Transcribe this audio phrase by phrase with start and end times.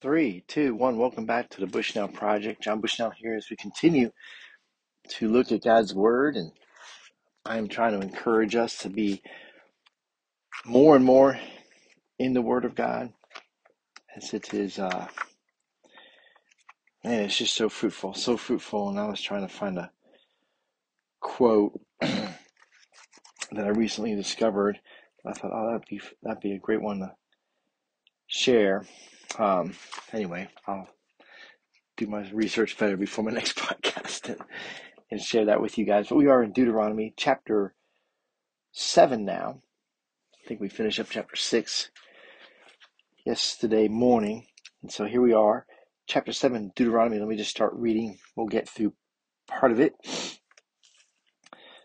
[0.00, 0.96] Three, two, one.
[0.96, 2.62] Welcome back to the Bushnell Project.
[2.62, 4.12] John Bushnell here as we continue
[5.08, 6.52] to look at God's Word, and
[7.44, 9.20] I'm trying to encourage us to be
[10.64, 11.40] more and more
[12.16, 13.12] in the Word of God,
[14.16, 14.78] as it is.
[14.78, 15.08] Uh,
[17.02, 18.90] man, it's just so fruitful, so fruitful.
[18.90, 19.90] And I was trying to find a
[21.18, 22.36] quote that
[23.52, 24.78] I recently discovered.
[25.26, 27.12] I thought, oh, that'd be that'd be a great one to
[28.28, 28.86] share.
[29.38, 29.74] Um,
[30.12, 30.88] anyway, I'll
[31.96, 34.40] do my research better before my next podcast and,
[35.10, 36.08] and share that with you guys.
[36.08, 37.74] But we are in Deuteronomy chapter
[38.70, 39.60] seven now.
[40.44, 41.90] I think we finished up chapter six
[43.26, 44.46] yesterday morning.
[44.82, 45.66] And so here we are,
[46.06, 47.18] chapter seven, Deuteronomy.
[47.18, 48.18] Let me just start reading.
[48.36, 48.94] We'll get through
[49.48, 49.94] part of it.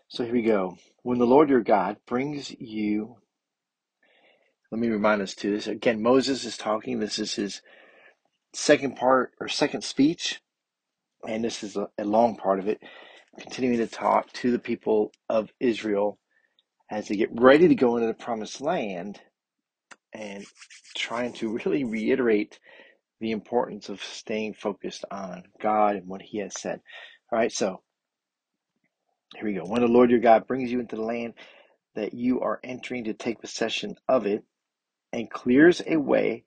[0.08, 0.76] So here we go.
[1.02, 3.16] When the Lord your God brings you,
[4.74, 5.68] let me remind us to this.
[5.68, 6.98] Again, Moses is talking.
[6.98, 7.62] This is his
[8.54, 10.40] second part or second speech.
[11.28, 12.82] And this is a, a long part of it,
[13.38, 16.18] continuing to talk to the people of Israel
[16.90, 19.20] as they get ready to go into the promised land
[20.12, 20.44] and
[20.96, 22.58] trying to really reiterate
[23.20, 26.80] the importance of staying focused on God and what He has said.
[27.30, 27.80] All right, so
[29.36, 29.66] here we go.
[29.66, 31.34] When the Lord your God brings you into the land
[31.94, 34.42] that you are entering to take possession of it
[35.14, 36.44] and clears away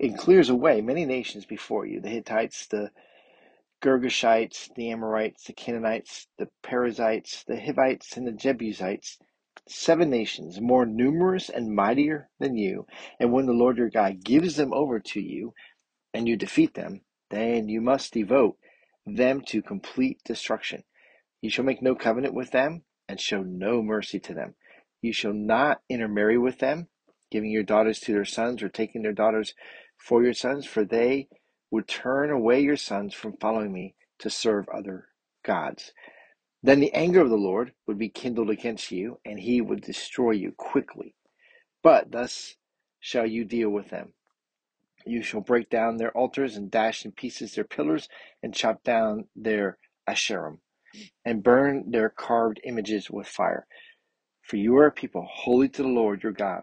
[0.00, 2.90] and clears away many nations before you the Hittites, the
[3.82, 9.18] Girgashites, the Amorites, the Canaanites, the Perizzites, the Hivites, and the Jebusites
[9.68, 12.86] seven nations more numerous and mightier than you,
[13.20, 15.54] and when the Lord your God gives them over to you,
[16.12, 18.56] and you defeat them, then you must devote
[19.06, 20.84] them to complete destruction.
[21.40, 24.54] You shall make no covenant with them, and show no mercy to them.
[25.02, 26.88] You shall not intermarry with them,
[27.34, 29.54] giving your daughters to their sons, or taking their daughters
[29.98, 31.26] for your sons, for they
[31.68, 35.08] would turn away your sons from following me to serve other
[35.44, 35.92] gods.
[36.62, 40.30] Then the anger of the Lord would be kindled against you, and he would destroy
[40.30, 41.16] you quickly.
[41.82, 42.54] But thus
[43.00, 44.12] shall you deal with them.
[45.04, 48.08] You shall break down their altars and dash in pieces their pillars
[48.44, 49.78] and chop down their
[50.08, 50.58] asherim
[51.24, 53.66] and burn their carved images with fire.
[54.42, 56.62] For you are a people holy to the Lord your God.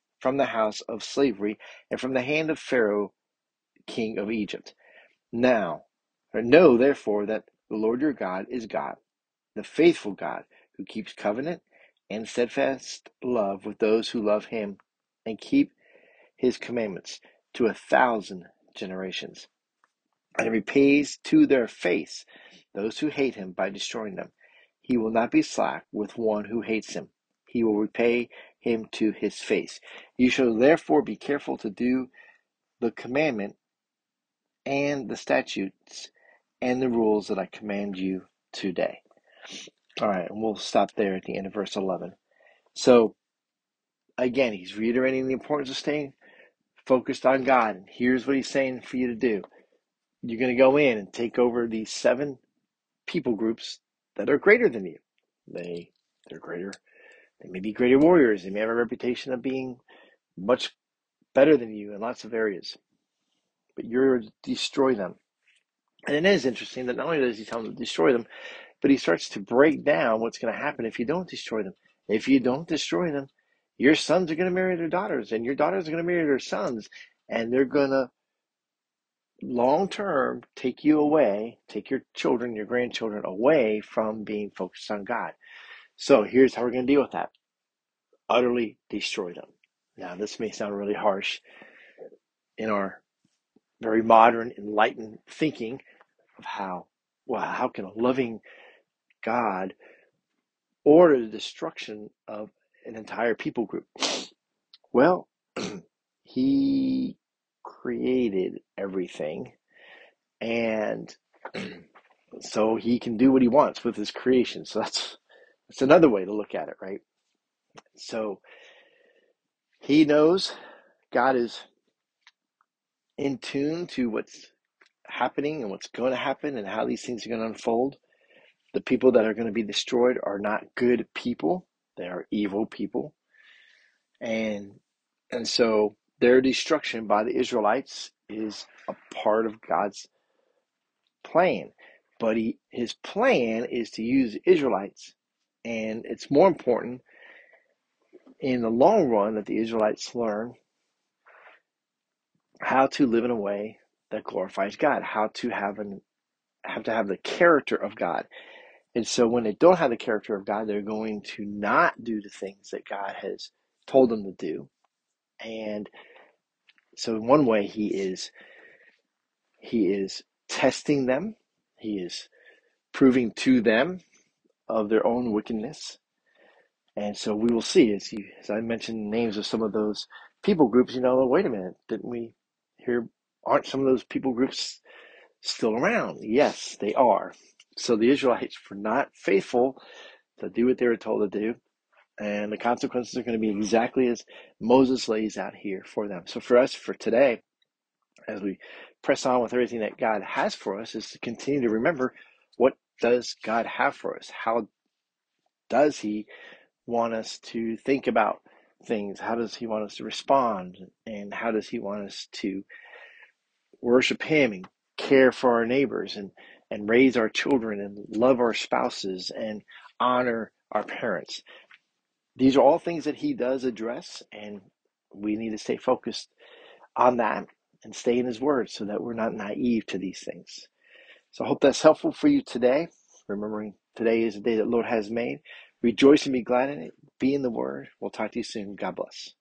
[0.21, 1.59] from the house of slavery
[1.89, 3.13] and from the hand of Pharaoh,
[3.87, 4.75] king of Egypt.
[5.31, 5.83] Now,
[6.33, 8.95] know therefore that the Lord your God is God,
[9.55, 10.45] the faithful God
[10.77, 11.61] who keeps covenant
[12.09, 14.77] and steadfast love with those who love him
[15.25, 15.73] and keep
[16.37, 17.19] his commandments
[17.53, 18.45] to a thousand
[18.75, 19.47] generations.
[20.37, 22.25] And he repays to their face
[22.73, 24.31] those who hate him by destroying them.
[24.81, 27.09] He will not be slack with one who hates him.
[27.51, 28.29] He will repay
[28.59, 29.81] him to his face.
[30.17, 32.07] You shall therefore be careful to do
[32.79, 33.57] the commandment
[34.65, 36.09] and the statutes
[36.61, 38.23] and the rules that I command you
[38.53, 38.99] today.
[39.99, 42.13] All right, and we'll stop there at the end of verse 11.
[42.73, 43.15] So,
[44.17, 46.13] again, he's reiterating the importance of staying
[46.85, 47.75] focused on God.
[47.75, 49.41] And here's what he's saying for you to do
[50.23, 52.37] you're going to go in and take over these seven
[53.07, 53.79] people groups
[54.15, 54.99] that are greater than you.
[55.47, 55.89] They,
[56.29, 56.71] they're greater.
[57.41, 58.43] They may be greater warriors.
[58.43, 59.77] They may have a reputation of being
[60.37, 60.71] much
[61.33, 62.77] better than you in lots of areas.
[63.75, 65.15] But you're destroy them.
[66.07, 68.25] And it is interesting that not only does he tell them to destroy them,
[68.81, 71.73] but he starts to break down what's going to happen if you don't destroy them.
[72.07, 73.27] If you don't destroy them,
[73.77, 76.25] your sons are going to marry their daughters, and your daughters are going to marry
[76.25, 76.89] their sons,
[77.29, 78.09] and they're going to
[79.43, 85.03] long term take you away, take your children, your grandchildren away from being focused on
[85.03, 85.33] God.
[86.01, 87.29] So here's how we're going to deal with that
[88.27, 89.49] utterly destroy them.
[89.95, 91.41] Now, this may sound really harsh
[92.57, 93.03] in our
[93.81, 95.79] very modern, enlightened thinking
[96.39, 96.87] of how,
[97.27, 98.39] well, how can a loving
[99.23, 99.75] God
[100.83, 102.49] order the destruction of
[102.87, 103.85] an entire people group?
[104.91, 105.27] Well,
[106.23, 107.15] he
[107.61, 109.51] created everything
[110.39, 111.15] and
[112.39, 114.65] so he can do what he wants with his creation.
[114.65, 115.17] So that's
[115.71, 116.99] that's another way to look at it, right?
[117.95, 118.41] So
[119.79, 120.53] he knows
[121.13, 121.61] God is
[123.17, 124.47] in tune to what's
[125.07, 127.95] happening and what's going to happen and how these things are going to unfold.
[128.73, 131.65] The people that are going to be destroyed are not good people,
[131.95, 133.13] they are evil people.
[134.19, 134.73] And
[135.31, 140.05] and so their destruction by the Israelites is a part of God's
[141.23, 141.71] plan.
[142.19, 145.15] But he, his plan is to use Israelites.
[145.63, 147.01] And it's more important
[148.39, 150.53] in the long run that the Israelites learn
[152.59, 153.77] how to live in a way
[154.09, 156.01] that glorifies God, how to have an
[156.63, 158.25] have to have the character of God.
[158.93, 162.21] And so when they don't have the character of God, they're going to not do
[162.21, 163.49] the things that God has
[163.87, 164.69] told them to do.
[165.39, 165.89] And
[166.97, 168.31] so in one way he is
[169.59, 171.35] he is testing them.
[171.77, 172.27] He is
[172.93, 174.01] proving to them
[174.71, 175.97] of their own wickedness.
[176.95, 180.07] And so we will see as you as I mentioned names of some of those
[180.43, 182.33] people groups, you know, oh, wait a minute, didn't we
[182.77, 183.07] hear
[183.45, 184.81] aren't some of those people groups
[185.41, 186.19] still around?
[186.21, 187.33] Yes, they are.
[187.77, 189.81] So the Israelites were not faithful
[190.39, 191.55] to do what they were told to do.
[192.19, 194.23] And the consequences are going to be exactly as
[194.61, 196.23] Moses lays out here for them.
[196.27, 197.41] So for us, for today,
[198.27, 198.59] as we
[199.03, 202.13] press on with everything that God has for us, is to continue to remember
[202.57, 204.31] what does God have for us?
[204.31, 204.69] How
[205.69, 206.27] does He
[206.87, 208.41] want us to think about
[208.85, 209.19] things?
[209.19, 210.77] How does He want us to respond?
[211.07, 212.63] And how does He want us to
[213.81, 214.67] worship Him and
[214.97, 216.31] care for our neighbors and,
[216.71, 219.63] and raise our children and love our spouses and
[219.99, 221.41] honor our parents?
[222.37, 224.61] These are all things that He does address, and
[225.13, 226.29] we need to stay focused
[226.95, 227.45] on that
[227.83, 230.67] and stay in His Word so that we're not naive to these things.
[231.31, 232.89] So I hope that's helpful for you today.
[233.29, 235.39] Remembering today is the day that Lord has made.
[235.83, 236.93] Rejoice and be glad in it.
[237.19, 237.89] Be in the Word.
[238.01, 238.75] We'll talk to you soon.
[238.75, 239.31] God bless.